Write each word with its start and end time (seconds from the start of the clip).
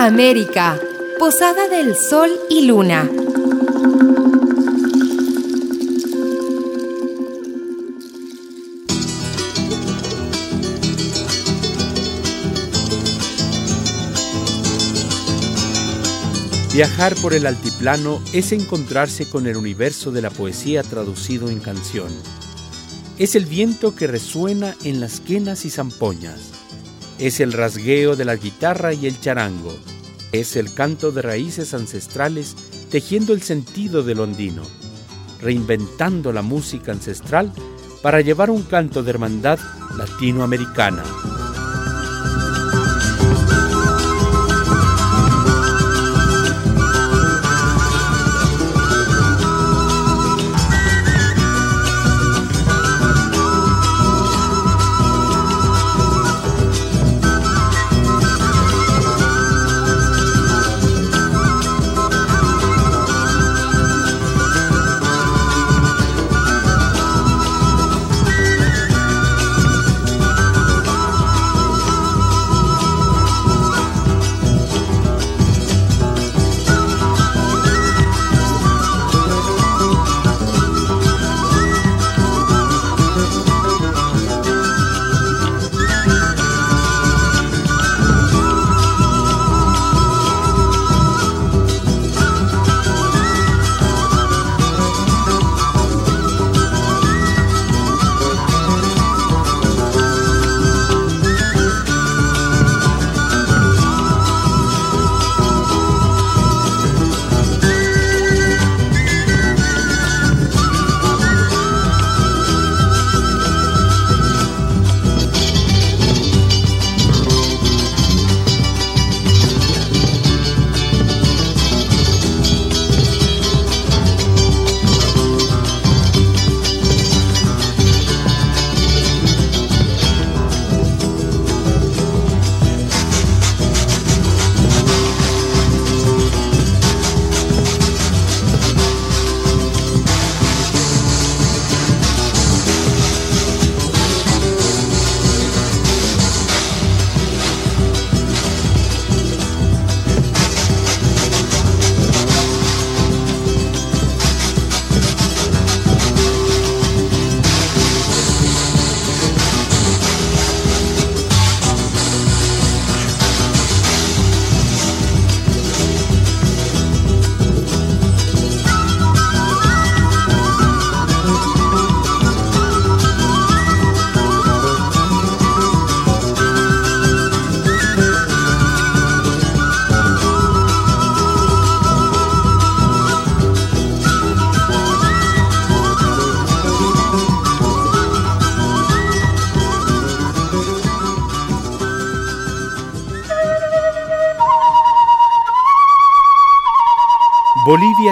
América, 0.00 0.80
Posada 1.18 1.68
del 1.68 1.96
Sol 1.96 2.30
y 2.48 2.66
Luna. 2.66 3.10
Viajar 16.72 17.16
por 17.16 17.34
el 17.34 17.44
altiplano 17.44 18.22
es 18.32 18.52
encontrarse 18.52 19.28
con 19.28 19.48
el 19.48 19.56
universo 19.56 20.12
de 20.12 20.22
la 20.22 20.30
poesía 20.30 20.84
traducido 20.84 21.50
en 21.50 21.58
canción. 21.58 22.12
Es 23.18 23.34
el 23.34 23.46
viento 23.46 23.96
que 23.96 24.06
resuena 24.06 24.76
en 24.84 25.00
las 25.00 25.18
quenas 25.18 25.64
y 25.64 25.70
zampoñas. 25.70 26.67
Es 27.18 27.40
el 27.40 27.52
rasgueo 27.52 28.14
de 28.14 28.24
la 28.24 28.36
guitarra 28.36 28.92
y 28.94 29.06
el 29.06 29.20
charango. 29.20 29.76
Es 30.30 30.54
el 30.54 30.72
canto 30.72 31.10
de 31.10 31.22
raíces 31.22 31.74
ancestrales 31.74 32.54
tejiendo 32.90 33.32
el 33.32 33.42
sentido 33.42 34.02
del 34.02 34.20
ondino, 34.20 34.62
reinventando 35.40 36.32
la 36.32 36.42
música 36.42 36.92
ancestral 36.92 37.52
para 38.02 38.20
llevar 38.20 38.50
un 38.50 38.62
canto 38.62 39.02
de 39.02 39.10
hermandad 39.10 39.58
latinoamericana. 39.96 41.02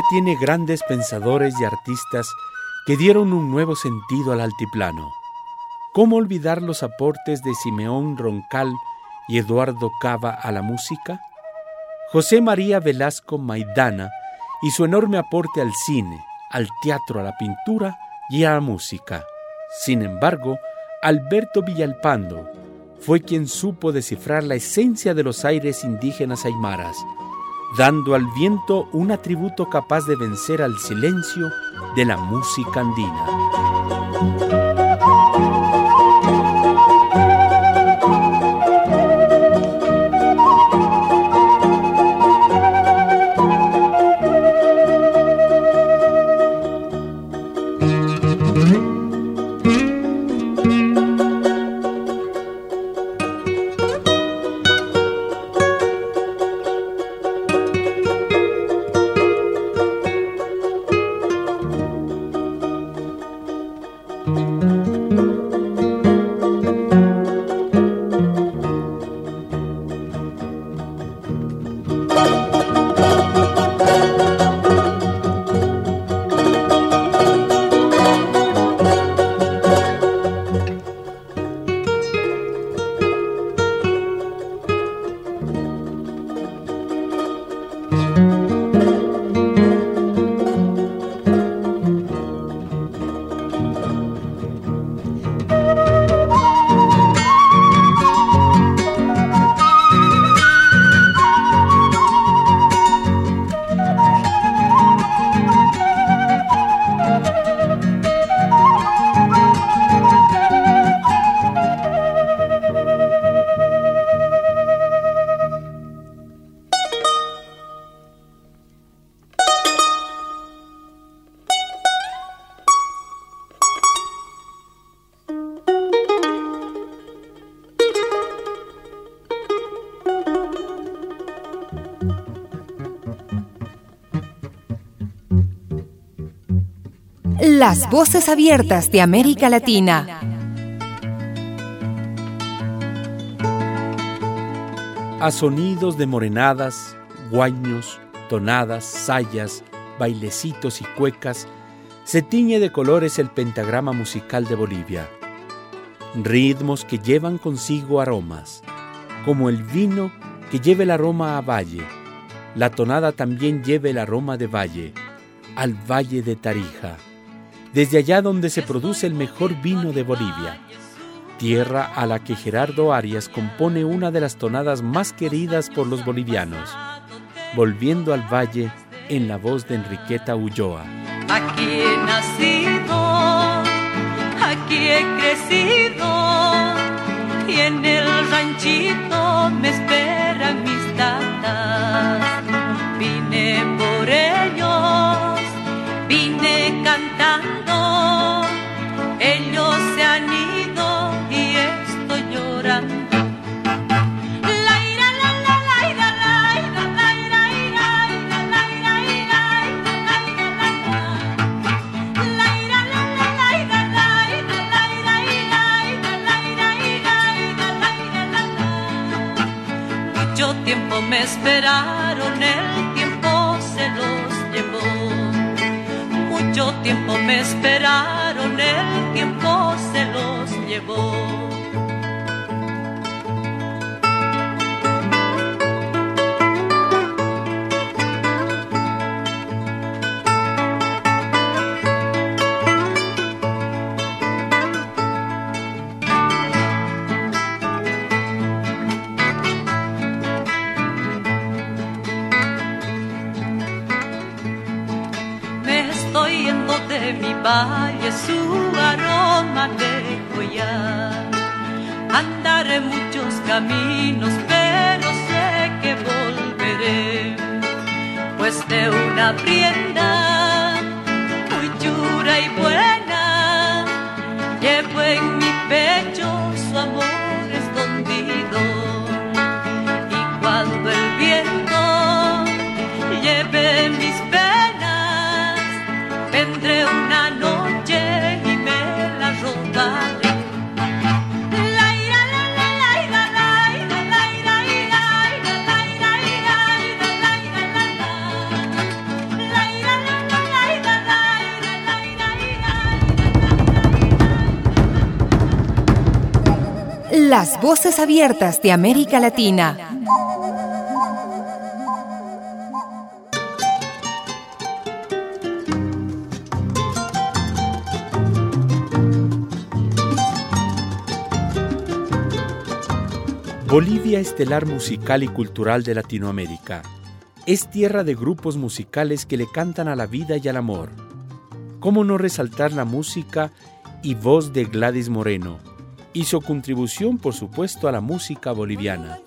Tiene 0.09 0.37
grandes 0.37 0.83
pensadores 0.83 1.55
y 1.61 1.65
artistas 1.65 2.29
que 2.87 2.97
dieron 2.97 3.33
un 3.33 3.51
nuevo 3.51 3.75
sentido 3.75 4.33
al 4.33 4.41
altiplano. 4.41 5.11
¿Cómo 5.93 6.17
olvidar 6.17 6.63
los 6.63 6.83
aportes 6.83 7.43
de 7.43 7.55
Simeón 7.55 8.17
Roncal 8.17 8.73
y 9.29 9.39
Eduardo 9.39 9.91
Cava 10.01 10.31
a 10.31 10.53
la 10.53 10.63
música? 10.63 11.21
José 12.13 12.41
María 12.41 12.79
Velasco 12.79 13.39
Maidana 13.39 14.11
y 14.63 14.71
su 14.71 14.85
enorme 14.85 15.19
aporte 15.19 15.61
al 15.61 15.73
cine, 15.73 16.25
al 16.51 16.69
teatro, 16.83 17.21
a 17.21 17.23
la 17.23 17.37
pintura 17.37 17.99
y 18.29 18.45
a 18.45 18.55
la 18.55 18.61
música. 18.61 19.25
Sin 19.81 20.03
embargo, 20.03 20.59
Alberto 21.03 21.63
Villalpando 21.63 22.49
fue 23.01 23.21
quien 23.21 23.49
supo 23.49 23.93
descifrar 23.93 24.45
la 24.45 24.55
esencia 24.55 25.15
de 25.15 25.23
los 25.23 25.45
aires 25.45 25.83
indígenas 25.83 26.45
aymaras 26.45 26.97
dando 27.77 28.15
al 28.15 28.27
viento 28.35 28.89
un 28.93 29.11
atributo 29.13 29.69
capaz 29.69 30.07
de 30.07 30.17
vencer 30.17 30.63
al 30.63 30.79
silencio 30.79 31.51
de 31.95 32.05
la 32.05 32.17
música 32.17 32.81
andina. 32.81 34.66
Las 137.49 137.89
voces 137.91 138.29
abiertas 138.29 138.91
de 138.91 139.01
América 139.01 139.49
Latina. 139.49 140.19
A 145.21 145.31
sonidos 145.31 145.97
de 145.97 146.07
morenadas, 146.07 146.97
guaños, 147.31 148.01
tonadas, 148.29 148.85
sayas, 148.85 149.63
bailecitos 149.97 150.81
y 150.81 150.85
cuecas, 150.99 151.47
se 152.03 152.21
tiñe 152.21 152.59
de 152.59 152.73
colores 152.73 153.21
el 153.21 153.31
pentagrama 153.31 153.93
musical 153.93 154.47
de 154.47 154.57
Bolivia. 154.57 155.09
Ritmos 156.17 156.85
que 156.85 156.99
llevan 156.99 157.39
consigo 157.39 158.01
aromas, 158.01 158.65
como 159.25 159.51
el 159.51 159.63
vino 159.63 160.11
que 160.51 160.59
lleva 160.59 160.83
el 160.83 160.91
aroma 160.91 161.39
a 161.39 161.43
valle. 161.43 161.85
La 162.57 162.71
tonada 162.71 163.13
también 163.13 163.63
lleva 163.63 163.89
el 163.89 163.99
aroma 163.99 164.37
de 164.37 164.49
valle, 164.49 164.93
al 165.55 165.75
valle 165.75 166.23
de 166.23 166.35
Tarija, 166.35 166.97
desde 167.77 167.99
allá 167.99 168.23
donde 168.23 168.49
se 168.49 168.63
produce 168.63 169.07
el 169.07 169.13
mejor 169.13 169.61
vino 169.61 169.93
de 169.93 170.03
Bolivia, 170.03 170.59
tierra 171.37 171.85
a 171.85 172.07
la 172.07 172.25
que 172.25 172.35
Gerardo 172.35 172.95
Arias 172.95 173.29
compone 173.29 173.85
una 173.85 174.11
de 174.11 174.23
las 174.23 174.37
tonadas 174.37 174.81
más 174.81 175.13
queridas 175.13 175.69
por 175.69 175.87
los 175.87 176.03
bolivianos, 176.03 176.75
volviendo 177.55 178.15
al 178.15 178.23
valle 178.33 178.73
en 179.11 179.29
la 179.29 179.37
voz 179.37 179.69
de 179.69 179.75
Enriqueta 179.75 180.37
Ulloa. 180.37 180.85
Aquí 181.29 181.69
he 181.69 181.97
nacido, 181.99 182.97
aquí 184.43 184.79
he 184.79 185.05
crecido 185.21 186.09
y 187.47 187.61
en 187.61 187.85
el 187.85 188.31
ranchito 188.31 189.51
me 189.51 189.69
esperan 189.69 190.63
mis 190.63 190.97
tatas. 190.97 192.36
Me 221.09 221.23
esperaron, 221.23 222.43
el 222.43 222.95
tiempo 222.95 223.59
se 223.61 223.89
los 223.91 224.53
llevó. 224.53 225.11
Mucho 226.31 226.75
tiempo 226.83 227.17
me 227.19 227.41
esperaron, 227.41 228.59
el 228.59 229.13
tiempo 229.13 229.75
se 229.93 230.05
los 230.07 230.51
llevó. 230.67 231.56
Las 307.39 307.61
voces 307.61 307.99
abiertas 307.99 308.63
de 308.63 308.73
América 308.73 309.21
Latina. 309.21 309.77
Bolivia, 323.67 324.19
estelar 324.19 324.65
musical 324.65 325.23
y 325.23 325.29
cultural 325.29 325.83
de 325.83 325.95
Latinoamérica, 325.95 326.81
es 327.45 327.71
tierra 327.71 328.03
de 328.03 328.15
grupos 328.15 328.57
musicales 328.57 329.27
que 329.27 329.37
le 329.37 329.47
cantan 329.53 329.89
a 329.89 329.95
la 329.95 330.07
vida 330.07 330.39
y 330.39 330.49
al 330.49 330.57
amor. 330.57 330.89
¿Cómo 331.81 332.03
no 332.03 332.17
resaltar 332.17 332.73
la 332.73 332.87
música 332.87 333.53
y 334.03 334.15
voz 334.15 334.55
de 334.55 334.65
Gladys 334.65 335.11
Moreno 335.11 335.76
y 336.17 336.25
su 336.25 336.41
contribución, 336.41 337.19
por 337.19 337.35
supuesto, 337.35 337.89
a 337.89 337.93
la 337.93 338.01
música 338.01 338.51
boliviana? 338.53 339.19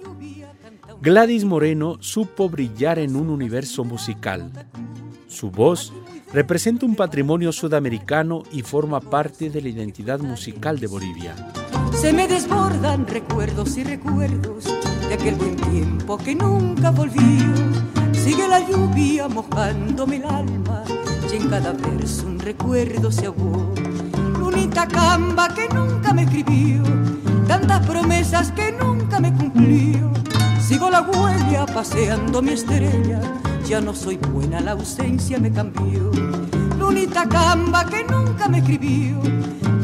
Gladys 1.00 1.46
Moreno 1.46 1.98
supo 2.00 2.50
brillar 2.50 2.98
en 2.98 3.16
un 3.16 3.30
universo 3.30 3.84
musical. 3.84 4.52
Su 5.28 5.52
voz 5.52 5.94
representa 6.34 6.88
un 6.88 6.96
patrimonio 6.96 7.52
sudamericano 7.52 8.42
y 8.52 8.64
forma 8.64 9.02
parte 9.02 9.52
de 9.52 9.62
la 9.62 9.70
identidad 9.70 10.20
musical 10.20 10.80
de 10.80 10.88
Bolivia. 10.88 11.36
Se 11.94 12.12
me 12.12 12.28
desbordan 12.28 13.06
recuerdos 13.06 13.78
y 13.78 13.84
recuerdos 13.84 14.66
de 15.08 15.14
aquel 15.14 15.36
buen 15.36 15.58
tiempo 15.58 16.18
que 16.18 16.34
nunca 16.34 16.90
volvió. 16.90 17.22
Sigue 18.14 18.48
la 18.48 18.68
lluvia 18.68 19.28
mojándome 19.28 20.16
el 20.16 20.26
alma 20.26 20.84
y 21.32 21.36
en 21.36 21.50
cada 21.50 21.72
verso 21.72 22.26
un 22.26 22.40
recuerdo 22.40 23.12
se. 23.12 23.28
Lunita 24.60 24.90
camba 24.90 25.48
que 25.48 25.70
nunca 25.70 26.12
me 26.12 26.24
escribió, 26.24 26.84
tantas 27.48 27.80
promesas 27.88 28.52
que 28.52 28.74
nunca 28.74 29.18
me 29.18 29.34
cumplió. 29.34 30.12
Sigo 30.60 30.90
la 30.90 31.00
huella 31.00 31.66
paseando 31.66 32.42
mi 32.42 32.52
estrella, 32.52 33.22
ya 33.66 33.80
no 33.80 33.96
soy 33.96 34.18
buena, 34.18 34.60
la 34.60 34.72
ausencia 34.72 35.40
me 35.40 35.50
cambió. 35.50 36.12
Lunita 36.78 37.26
camba 37.30 37.86
que 37.86 38.04
nunca 38.04 38.50
me 38.50 38.58
escribió, 38.58 39.22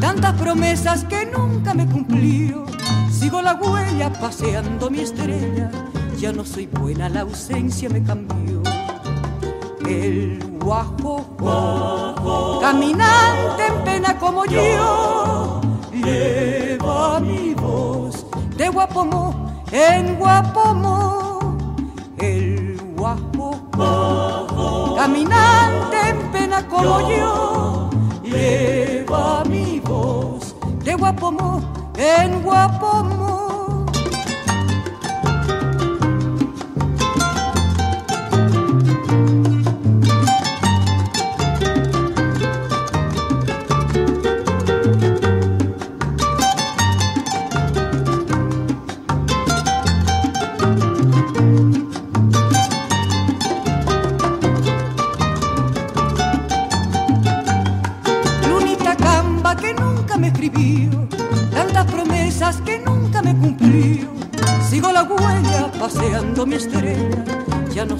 tantas 0.01 0.33
promesas 0.33 1.05
que 1.05 1.25
nunca 1.25 1.73
me 1.73 1.87
cumplió. 1.87 2.65
Sigo 3.09 3.41
la 3.41 3.53
huella 3.53 4.11
paseando 4.11 4.89
mi 4.89 4.99
estrella, 4.99 5.71
ya 6.19 6.33
no 6.33 6.43
soy 6.43 6.67
buena, 6.67 7.07
la 7.07 7.21
ausencia 7.21 7.87
me 7.87 8.03
cambió. 8.03 8.61
El 9.87 10.44
guajo, 10.65 11.23
caminante 12.59 13.67
en 13.67 13.83
pena 13.83 14.17
como 14.17 14.45
yo, 14.45 15.61
lleva 15.91 17.19
mi 17.19 17.53
voz 17.53 18.25
de 18.57 18.69
guapomo 18.69 19.53
en 19.71 20.15
guapomo. 20.15 21.55
El 22.17 22.81
guajo, 22.97 23.51
caminante 24.95 26.09
en 26.09 26.31
pena 26.31 26.67
como 26.67 27.09
yo, 27.11 27.89
lleva 28.23 29.43
mi 29.45 29.79
voz 29.81 30.55
de 30.83 30.95
guapomo 30.95 31.61
en 31.95 32.41
guapomo. 32.41 33.34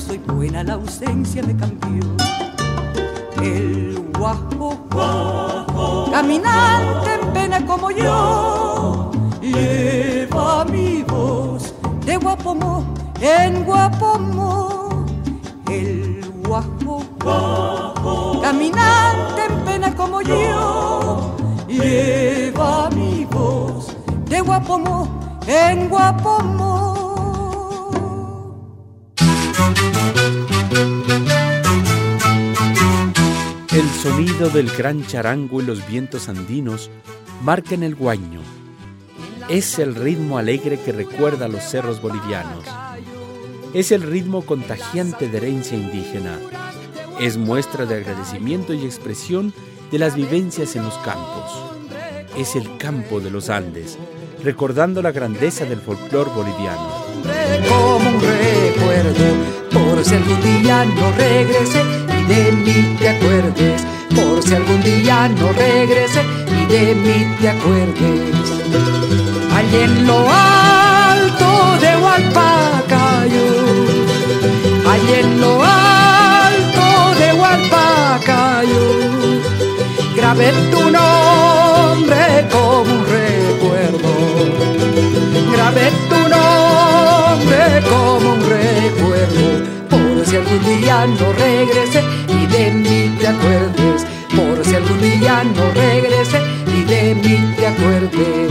Soy 0.06 0.18
buena, 0.20 0.64
la 0.64 0.74
ausencia 0.74 1.42
me 1.44 1.56
cambió. 1.56 2.04
El 3.42 4.12
guajo, 4.18 4.78
caminante 6.12 7.14
en 7.14 7.34
pena 7.34 7.66
como 7.66 7.92
yo, 7.92 9.12
lleva 9.42 10.66
mi 10.66 11.04
voz 11.04 11.74
de 12.06 12.18
guapomo 12.18 12.86
en 13.20 13.64
guapomo. 13.64 15.06
El 15.70 16.24
guajo, 16.46 17.02
caminante 18.42 19.46
en 19.50 19.66
pena 19.66 19.96
como 19.96 20.22
yo, 20.22 21.36
lleva 21.68 22.90
mi 22.92 23.26
voz 23.26 23.96
de 24.30 24.42
guapomo 24.42 25.08
en 25.48 25.90
guapomo. 25.90 26.95
El 33.72 33.89
sonido 33.89 34.50
del 34.50 34.70
gran 34.70 35.06
charango 35.06 35.62
y 35.62 35.65
los 35.65 35.86
vientos 35.88 36.30
andinos 36.30 36.89
marcan 37.44 37.84
el 37.84 37.96
guaño. 37.96 38.39
Es 39.50 39.80
el 39.80 39.96
ritmo 39.96 40.38
alegre 40.38 40.80
que 40.80 40.92
recuerda 40.92 41.46
a 41.46 41.50
los 41.50 41.63
cerros 41.63 42.01
bolivianos. 42.01 42.63
Es 43.74 43.92
el 43.92 44.01
ritmo 44.04 44.46
contagiante 44.46 45.27
de 45.27 45.38
herencia 45.38 45.77
indígena. 45.77 46.39
Es 47.20 47.38
muestra 47.38 47.86
de 47.86 47.96
agradecimiento 47.96 48.74
y 48.74 48.86
expresión 48.86 49.54
de 49.92 50.00
las 50.00 50.15
vivencias 50.15 50.75
en 50.75 50.84
los 50.84 50.98
campos. 51.00 51.51
Es 52.38 52.56
el 52.56 52.77
campo 52.77 53.20
de 53.20 53.30
los 53.30 53.50
Andes, 53.50 53.98
recordando 54.44 55.01
la 55.01 55.12
grandeza 55.12 55.65
del 55.65 55.82
folclor 55.82 56.34
boliviano. 56.34 57.06
Por 59.75 60.05
si 60.05 60.15
algún 60.15 60.41
día 60.41 60.86
no 60.86 61.12
regrese 61.17 61.82
y 62.17 62.24
de 62.34 62.51
mí 62.53 62.96
te 62.98 63.10
acuerdes, 63.10 63.86
por 64.15 64.41
si 64.41 64.55
algún 64.55 64.82
día 64.82 65.27
no 65.27 65.51
regrese 65.51 66.22
y 66.60 66.65
de 66.74 66.96
mí 66.96 67.36
te 67.41 67.50
acuerdes. 67.50 68.36
Allí 69.53 69.79
en 69.84 70.08
lo 70.08 70.20
alto 70.29 71.50
de 71.84 71.91
Hualpacayo, 72.03 73.48
allí 74.91 75.13
en 75.24 75.41
lo 75.41 75.62
alto 75.62 76.86
de 77.20 77.34
Hualpacayo, 77.34 78.86
grabé 80.15 80.53
tu 80.72 80.85
algún 90.56 90.82
día 90.82 91.06
no 91.06 91.34
regrese 91.34 92.02
y 92.30 92.46
de 92.48 92.72
mí 92.72 93.16
te 93.20 93.28
acuerdes, 93.28 94.06
por 94.36 94.66
si 94.66 94.76
algún 94.76 95.02
día 95.02 95.44
no 95.44 95.72
regrese 95.72 96.40
y 96.68 96.84
de 96.84 97.16
mí 97.16 97.56
te 97.58 97.68
acuerdes. 97.68 98.46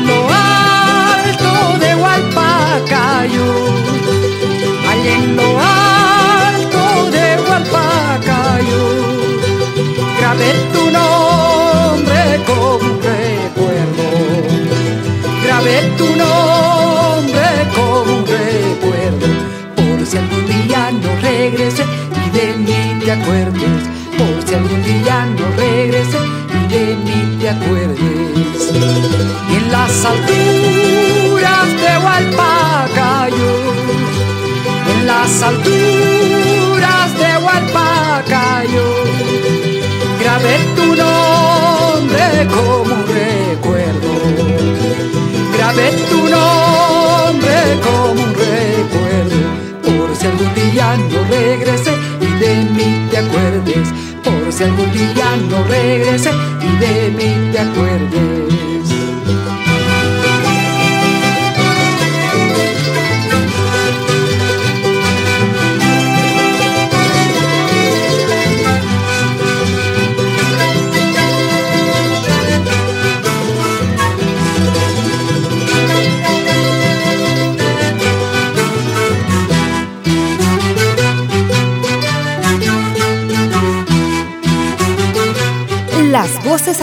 En 0.00 0.06
lo 0.06 0.28
alto 0.28 1.78
de 1.78 1.94
Hualpacayo, 1.94 3.48
allá 4.90 5.14
en 5.14 5.36
lo 5.36 5.48
alto 5.58 7.10
de 7.10 7.26
Hualpacayo, 7.42 8.82
grabé 10.18 10.52
tu 10.72 10.90
nombre 10.90 12.22
como 12.46 12.76
un 12.76 13.00
recuerdo, 13.10 14.06
grabé 15.44 15.76
tu 15.98 16.06
nombre 16.24 17.48
como 17.74 18.12
un 18.18 18.26
recuerdo, 18.26 19.28
por 19.76 20.06
si 20.06 20.16
algún 20.16 20.46
día 20.46 20.90
no 21.02 21.10
regrese 21.20 21.84
y 22.24 22.30
de 22.38 22.46
mí 22.56 23.00
te 23.04 23.12
acuerdes, 23.12 23.82
por 24.16 24.48
si 24.48 24.54
algún 24.54 24.82
día 24.82 25.26
no 25.38 25.46
regrese 25.56 26.18
y 26.58 26.72
de 26.72 26.96
mí 26.96 27.38
te 27.40 27.48
acuerdes. 27.50 28.19
En 28.72 29.72
las 29.72 30.04
alturas 30.04 31.68
de 31.82 31.92
Hualpacayo, 32.04 33.52
en 34.92 35.06
las 35.08 35.42
alturas 35.42 37.08
de 37.18 37.36
Hualpacayo, 37.44 38.88
grabé 40.20 40.56
tu 40.76 40.86
nombre 40.94 42.46
como 42.54 42.94
recuerdo, 43.06 44.10
grabé 45.56 45.90
tu 46.08 46.28
nombre 46.28 47.56
como 47.82 48.22
recuerdo, 48.26 49.40
por 49.82 50.14
si 50.16 50.26
algún 50.26 50.54
día 50.54 50.96
no 50.96 51.24
regrese 51.28 51.92
y 52.20 52.26
de 52.38 52.54
mí 52.70 53.08
te 53.10 53.18
acuerdes, 53.18 53.88
si 54.60 54.64
algún 54.64 54.92
día 54.92 55.36
no 55.48 55.64
regrese 55.64 56.30
y 56.60 56.76
de 56.76 57.10
mí 57.16 57.50
te 57.50 57.60
acuerdes. 57.60 58.50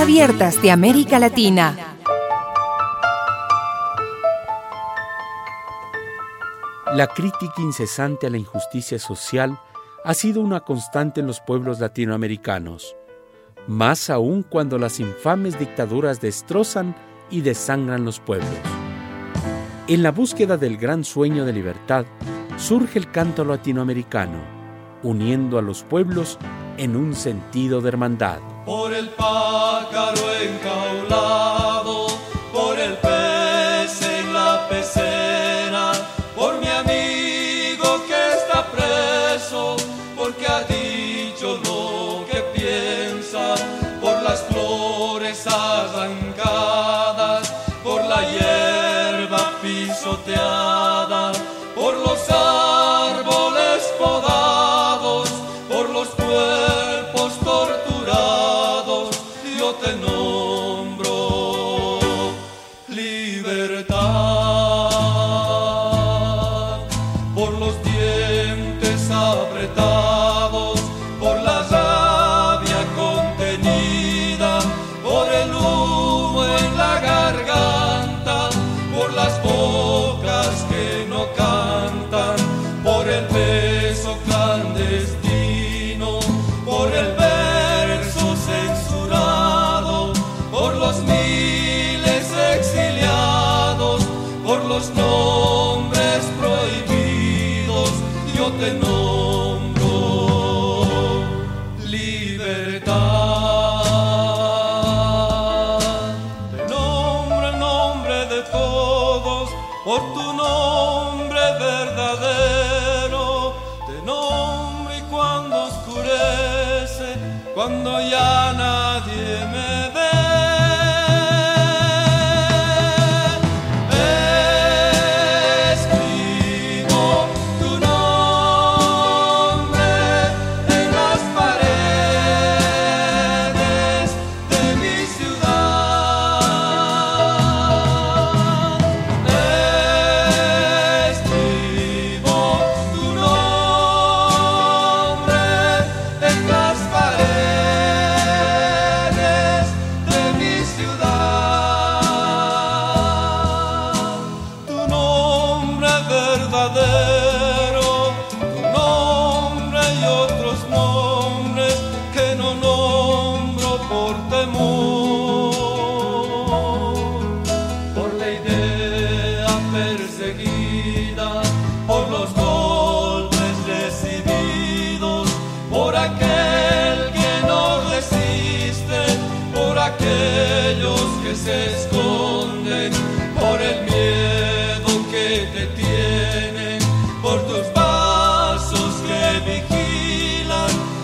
Abiertas 0.07 0.61
de 0.61 0.71
América 0.71 1.19
Latina. 1.19 1.75
La 6.95 7.07
crítica 7.07 7.61
incesante 7.61 8.25
a 8.25 8.29
la 8.29 8.37
injusticia 8.37 8.99
social 8.99 9.59
ha 10.05 10.13
sido 10.13 10.39
una 10.39 10.61
constante 10.61 11.19
en 11.19 11.27
los 11.27 11.41
pueblos 11.41 11.81
latinoamericanos, 11.81 12.95
más 13.67 14.09
aún 14.09 14.43
cuando 14.43 14.77
las 14.77 15.01
infames 15.01 15.59
dictaduras 15.59 16.21
destrozan 16.21 16.95
y 17.29 17.41
desangran 17.41 18.05
los 18.05 18.21
pueblos. 18.21 18.47
En 19.89 20.03
la 20.03 20.11
búsqueda 20.11 20.55
del 20.55 20.77
gran 20.77 21.03
sueño 21.03 21.43
de 21.43 21.51
libertad 21.51 22.05
surge 22.55 22.97
el 22.97 23.11
canto 23.11 23.43
latinoamericano, 23.43 24.39
uniendo 25.03 25.59
a 25.59 25.61
los 25.61 25.83
pueblos 25.83 26.39
en 26.77 26.95
un 26.95 27.13
sentido 27.13 27.81
de 27.81 27.89
hermandad 27.89 28.39
por 28.67 28.93
el 28.93 29.07
pájaro 29.11 30.33
enjaulado. 30.41 31.76
was 79.27 79.39
born. 79.39 79.76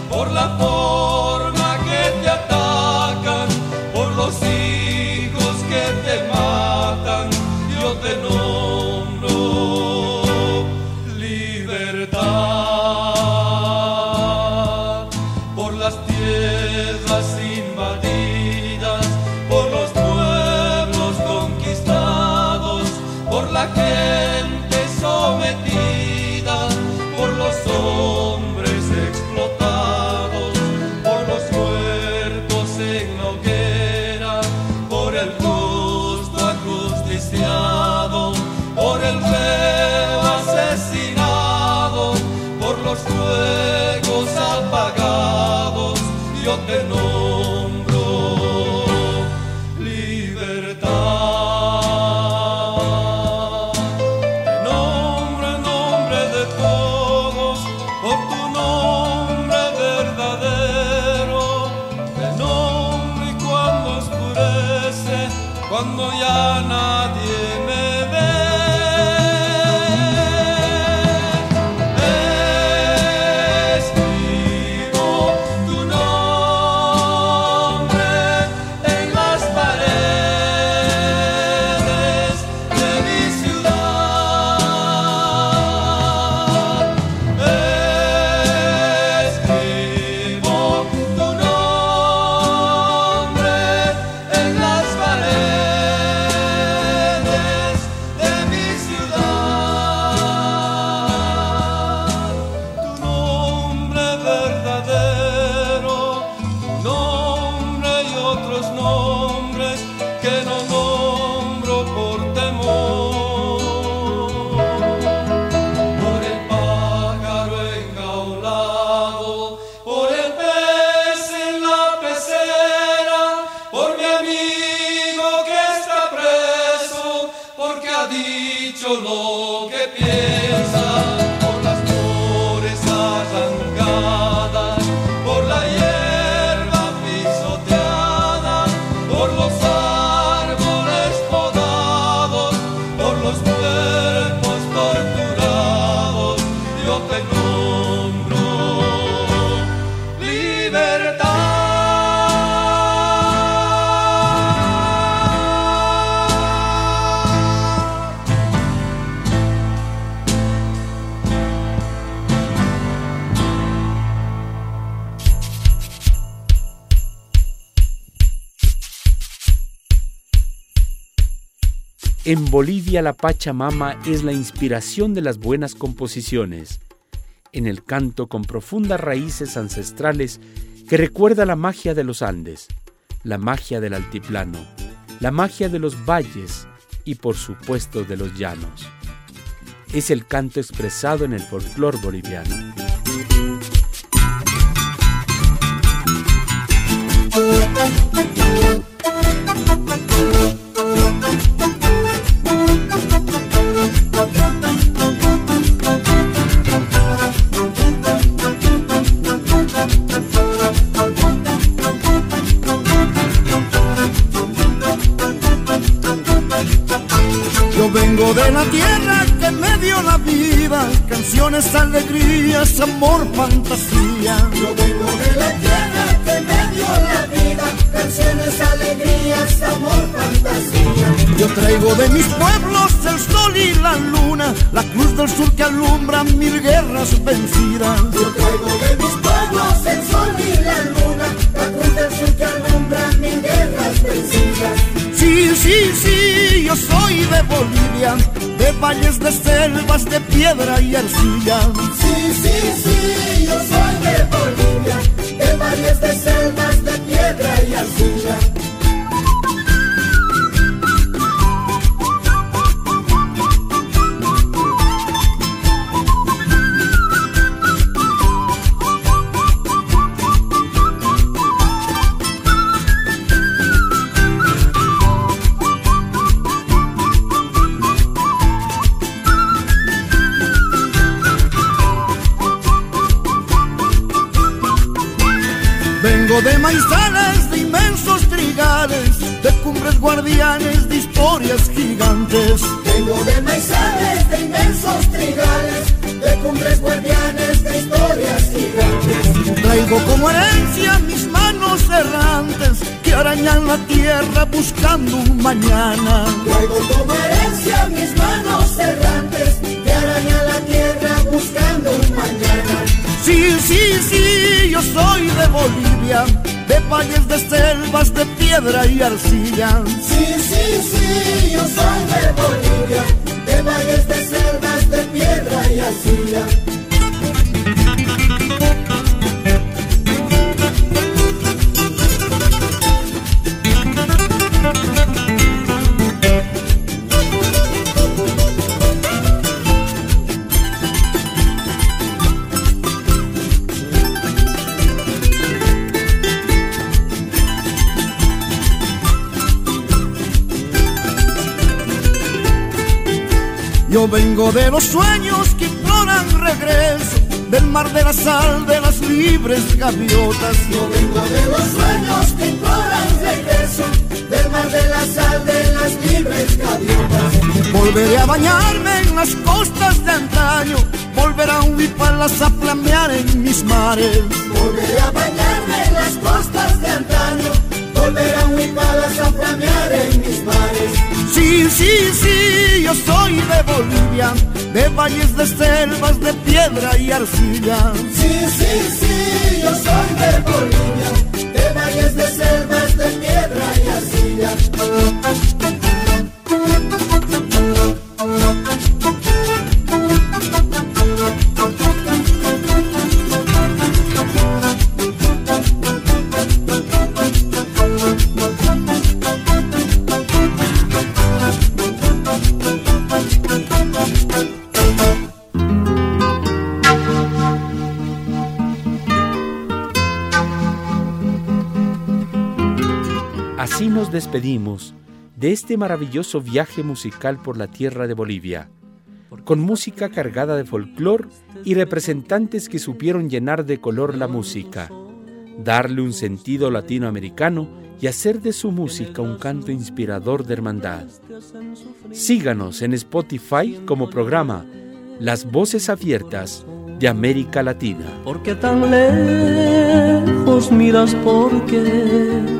por 0.09 0.31
la 0.31 0.57
forma. 0.57 1.02
Bolivia 172.25 173.01
la 173.01 173.11
Pachamama 173.11 173.99
es 174.05 174.23
la 174.23 174.31
inspiración 174.31 175.13
de 175.13 175.21
las 175.21 175.39
buenas 175.39 175.75
composiciones. 175.75 176.79
En 177.51 177.67
el 177.67 177.83
canto 177.83 178.27
con 178.27 178.43
profundas 178.43 179.01
raíces 179.01 179.57
ancestrales 179.57 180.39
que 180.87 180.95
recuerda 180.95 181.45
la 181.45 181.57
magia 181.57 181.93
de 181.93 182.05
los 182.05 182.21
Andes, 182.21 182.67
la 183.23 183.37
magia 183.37 183.81
del 183.81 183.93
altiplano, 183.93 184.59
la 185.19 185.31
magia 185.31 185.67
de 185.67 185.79
los 185.79 186.05
valles 186.05 186.65
y 187.03 187.15
por 187.15 187.35
supuesto 187.35 188.05
de 188.05 188.15
los 188.15 188.37
llanos. 188.37 188.87
Es 189.93 190.09
el 190.09 190.25
canto 190.25 190.61
expresado 190.61 191.25
en 191.25 191.33
el 191.33 191.41
folclore 191.41 191.97
boliviano. 191.97 192.82
Canciones, 221.09 221.75
alegrías, 221.75 222.79
amor, 222.79 223.27
fantasía. 223.35 224.37
Yo 224.53 224.75
vengo 224.75 225.11
de 225.21 225.31
la 225.39 225.51
tierra 225.59 226.05
que 226.25 226.41
me 226.41 226.75
dio 226.75 226.87
la 226.87 227.25
vida, 227.27 227.65
canciones, 227.91 228.61
alegrías, 228.61 229.61
amor, 229.63 230.09
fantasía. 230.17 231.37
Yo 231.37 231.47
traigo 231.47 231.95
de 231.95 232.09
mis 232.09 232.25
pueblos 232.25 232.91
el 233.05 233.19
sol 233.19 233.57
y 233.57 233.73
la 233.75 233.95
luna, 233.95 234.53
la 234.71 234.83
cruz 234.83 235.17
del 235.17 235.29
sur 235.29 235.51
que 235.51 235.63
alumbra 235.63 236.23
mil 236.23 236.61
guerras 236.61 237.23
vencidas. 237.23 238.01
Yo 238.13 238.27
traigo 238.31 238.71
de 238.83 238.95
mis 238.97 239.15
pueblos 239.25 239.85
el 239.85 240.01
sol 240.11 240.35
y 240.39 240.63
la 240.63 240.77
luna, 240.95 241.27
la 241.53 241.65
cruz 241.73 241.95
del 241.95 242.11
sur 242.17 242.35
que 242.35 242.45
alumbra 242.45 243.11
mil 243.19 243.41
guerras 243.41 244.03
vencidas. 244.03 244.75
Sí, 245.15 245.55
sí, 245.55 245.91
sí, 246.03 246.22
yo 246.63 246.75
soy 246.75 247.15
de 247.25 247.41
Bolivia, 247.43 248.15
de 248.57 248.71
valles, 248.79 249.19
de 249.19 249.31
selvas, 249.31 250.05
de 250.05 250.19
piedra 250.21 250.79
y 250.79 250.95
arcilla. 250.95 251.59
Sí, 251.99 252.33
sí, 252.41 252.55
sí, 252.83 253.45
yo 253.45 253.57
soy 253.71 253.93
de 254.07 254.23
Bolivia, 254.35 254.97
de 255.37 255.57
valles, 255.57 255.99
de 255.99 256.13
selvas, 256.13 256.83
de 256.83 256.91
piedra 256.99 257.63
y 257.67 257.73
arcilla. 257.73 258.52
Vengo 286.33 286.49
de 286.49 286.57
maizales, 286.57 287.51
de 287.51 287.57
inmensos 287.59 288.21
trigales, 288.27 289.19
de 289.43 289.51
cumbres 289.61 289.99
guardianes, 289.99 290.89
de 290.89 290.95
historias 290.95 291.69
gigantes. 291.69 292.61
Vengo 292.85 293.23
de 293.23 293.39
maizales, 293.43 294.29
de 294.31 294.39
inmensos 294.41 295.11
trigales, 295.11 296.01
de 296.01 296.35
cumbres 296.39 296.81
guardianes, 296.81 297.63
de 297.63 297.77
historias 297.77 298.49
gigantes. 298.51 299.61
Traigo 299.61 300.03
como 300.05 300.31
herencia 300.31 300.97
mis 301.05 301.27
manos 301.27 301.83
errantes 301.83 302.79
que 303.03 303.13
arañan 303.13 303.67
la 303.67 303.77
tierra 303.85 304.45
buscando 304.45 305.17
un 305.17 305.37
mañana. 305.37 306.25
Traigo 306.45 306.79
como 306.97 307.13
herencia 307.13 307.85
mis 307.89 308.17
manos 308.17 308.79
errantes 308.79 309.59
que 309.61 309.93
arañan 309.93 310.45
la 310.47 310.59
tierra 310.61 311.15
buscando 311.31 311.91
un 311.91 312.15
mañana. 312.15 312.82
Sí, 313.23 313.55
sí, 313.61 313.79
sí, 314.09 314.69
yo 314.69 314.81
soy 314.81 315.27
de 315.27 315.47
Bolivia, 315.47 316.25
de 316.67 316.79
valles, 316.89 317.25
de 317.25 317.39
selvas, 317.39 318.13
de 318.13 318.25
piedra 318.25 318.85
y 318.85 319.01
arcilla. 319.01 319.81
Sí, 320.01 320.25
sí, 320.39 320.81
sí, 320.91 321.51
yo 321.53 321.61
soy 321.61 322.01
de 322.11 322.31
Bolivia, 322.41 323.03
de 323.45 323.61
valles, 323.61 324.07
de 324.09 324.15
selvas, 324.15 324.89
de 324.89 325.03
piedra 325.05 325.71
y 325.71 325.79
arcilla. 325.79 326.72
Vengo 354.13 354.51
de 354.51 354.69
los 354.69 354.83
sueños 354.83 355.55
que 355.57 355.65
imploran 355.65 356.25
regreso, 356.39 357.17
del 357.49 357.65
mar 357.65 357.91
de 357.91 358.03
la 358.03 358.13
sal 358.13 358.63
de 358.67 358.79
las 358.79 358.99
libres 358.99 359.75
gaviotas. 359.75 360.55
Yo 360.69 360.87
vengo 360.87 361.19
de 361.35 361.45
los 361.47 361.65
sueños 361.77 362.33
que 362.37 362.49
imploran 362.49 363.07
regreso, 363.21 363.83
del 364.29 364.51
mar 364.51 364.69
de 364.69 364.87
la 364.87 365.05
sal 365.15 365.45
de 365.45 365.73
las 365.73 365.91
libres 366.05 366.57
gaviotas. 366.59 367.71
Volveré 367.73 368.17
a 368.19 368.25
bañarme 368.27 368.99
en 368.99 369.15
las 369.15 369.35
costas 369.37 370.05
de 370.05 370.11
antaño, 370.11 370.77
volverán 371.15 371.73
huipalas 371.73 372.39
a 372.39 372.51
flamear 372.51 373.09
en 373.11 373.41
mis 373.41 373.63
mares. 373.63 374.21
Volveré 374.59 374.99
a 374.99 375.09
bañarme 375.09 375.85
en 375.87 375.93
las 375.95 376.13
costas 376.17 376.81
de 376.81 376.87
antaño, 376.87 377.51
volverán 377.95 378.53
huipalas 378.53 379.19
a 379.19 379.31
flamear 379.31 379.91
en 379.91 380.21
mis 380.21 380.43
mares. 380.45 381.12
Sí, 381.33 381.67
sí, 381.69 381.89
sí, 382.21 382.83
yo 382.83 382.93
soy 382.93 383.33
de 383.33 383.61
Bolivia, 383.63 384.33
de 384.71 384.87
valles, 384.89 385.35
de 385.35 385.47
selvas, 385.47 386.19
de 386.19 386.31
piedra 386.45 386.97
y 386.97 387.11
arcilla. 387.11 387.91
Sí, 388.13 388.31
sí, 388.57 388.73
sí, 388.99 389.61
yo 389.63 389.73
soy 389.73 390.09
de 390.21 390.31
Bolivia, 390.51 391.02
de 424.43 425.53
este 425.53 425.77
maravilloso 425.77 426.41
viaje 426.41 426.83
musical 426.83 427.41
por 427.41 427.57
la 427.57 427.67
tierra 427.67 428.07
de 428.07 428.13
Bolivia, 428.13 428.69
con 429.45 429.61
música 429.61 430.09
cargada 430.09 430.57
de 430.57 430.65
folclor 430.65 431.29
y 431.63 431.75
representantes 431.75 432.67
que 432.67 432.77
supieron 432.77 433.29
llenar 433.29 433.65
de 433.65 433.79
color 433.79 434.17
la 434.17 434.27
música, 434.27 434.89
darle 435.63 436.01
un 436.01 436.11
sentido 436.11 436.71
latinoamericano 436.71 437.69
y 438.01 438.07
hacer 438.07 438.41
de 438.41 438.51
su 438.51 438.71
música 438.71 439.21
un 439.21 439.37
canto 439.37 439.71
inspirador 439.71 440.45
de 440.45 440.55
hermandad. 440.55 441.05
Síganos 442.11 442.81
en 442.81 442.93
Spotify 442.95 443.79
como 443.85 444.09
programa 444.09 444.65
Las 445.21 445.49
Voces 445.49 445.87
Abiertas 445.87 446.65
de 446.99 447.07
América 447.07 447.63
Latina. 447.63 448.07
¿Por 448.25 448.43
qué 448.43 448.55
tan 448.55 448.91
lejos 448.91 450.69
miras? 450.69 451.15
¿Por 451.15 451.65
qué? 451.65 452.52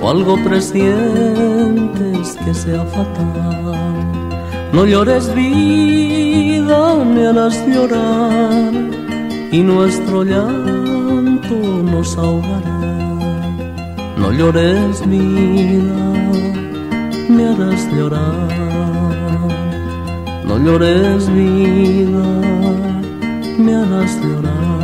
O 0.00 0.10
algo 0.10 0.36
presientes 0.44 2.36
que 2.44 2.54
sea 2.54 2.84
fatal. 2.84 3.56
No 4.72 4.84
llores 4.84 5.34
vida, 5.34 6.96
me 7.04 7.26
harás 7.26 7.56
llorar 7.66 8.72
y 9.50 9.62
nuestro 9.62 10.22
llanto 10.24 11.54
nos 11.90 12.16
ahogará. 12.18 12.80
No 14.18 14.32
llores 14.32 15.06
vida, 15.06 16.12
me 17.28 17.46
harás 17.46 17.88
llorar. 17.94 18.66
No 20.46 20.58
llores 20.58 21.32
vida, 21.32 22.26
me 23.58 23.74
harás 23.74 24.18
llorar. 24.22 24.75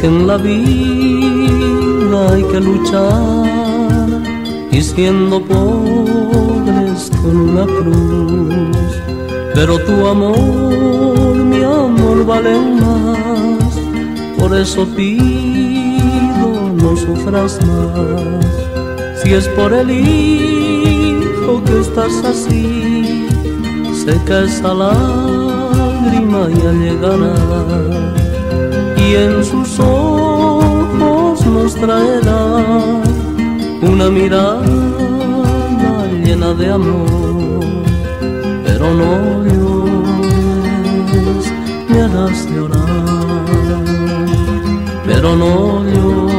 Que 0.00 0.06
en 0.06 0.26
la 0.26 0.36
vida 0.36 2.32
hay 2.32 2.42
que 2.44 2.60
luchar 2.60 4.22
y 4.70 4.80
siendo 4.80 5.42
pobres 5.42 7.10
con 7.22 7.36
una 7.36 7.64
cruz. 7.64 8.92
Pero 9.54 9.78
tu 9.80 10.06
amor, 10.06 11.34
mi 11.34 11.62
amor 11.62 12.24
vale 12.24 12.58
más, 12.80 13.74
por 14.38 14.54
eso 14.56 14.86
pido 14.96 16.48
no 16.80 16.96
sufras 16.96 17.58
más. 17.66 18.46
Si 19.22 19.34
es 19.34 19.48
por 19.48 19.72
el 19.72 19.90
hijo 19.90 21.62
que 21.64 21.80
estás 21.80 22.24
así, 22.24 23.26
seca 24.04 24.44
esa 24.44 24.74
lágrima 24.74 26.48
ya 26.62 26.72
llegará 26.72 28.17
y 29.08 29.14
en 29.14 29.42
sus 29.42 29.80
ojos 29.80 31.46
nos 31.46 31.74
traerá 31.74 32.56
una 33.80 34.10
mirada 34.10 34.62
llena 36.24 36.52
de 36.52 36.66
amor, 36.72 37.64
pero 38.66 38.86
no 39.00 39.44
llores, 39.50 40.32
me 41.88 42.02
harás 42.02 42.38
llorar, 42.50 43.86
pero 45.06 45.36
no 45.36 45.84
llores, 45.84 46.37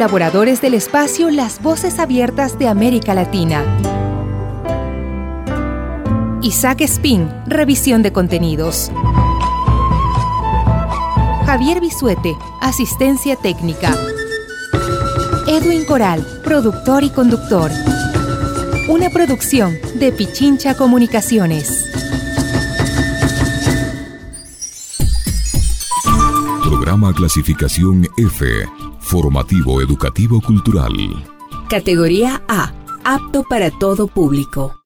Colaboradores 0.00 0.62
del 0.62 0.72
espacio 0.72 1.28
Las 1.28 1.60
Voces 1.60 1.98
Abiertas 1.98 2.58
de 2.58 2.68
América 2.68 3.12
Latina. 3.12 3.62
Isaac 6.40 6.80
Spin, 6.80 7.28
revisión 7.46 8.00
de 8.02 8.10
contenidos. 8.10 8.90
Javier 11.44 11.82
Bisuete, 11.82 12.34
asistencia 12.62 13.36
técnica. 13.36 13.94
Edwin 15.46 15.84
Coral, 15.84 16.26
productor 16.44 17.04
y 17.04 17.10
conductor. 17.10 17.70
Una 18.88 19.10
producción 19.10 19.76
de 19.96 20.12
Pichincha 20.12 20.78
Comunicaciones. 20.78 21.84
Programa 26.64 27.12
clasificación 27.12 28.08
F. 28.16 28.79
Formativo 29.10 29.80
Educativo 29.82 30.40
Cultural. 30.40 30.92
Categoría 31.68 32.44
A. 32.46 32.72
Apto 33.02 33.42
para 33.42 33.72
todo 33.76 34.06
público. 34.06 34.80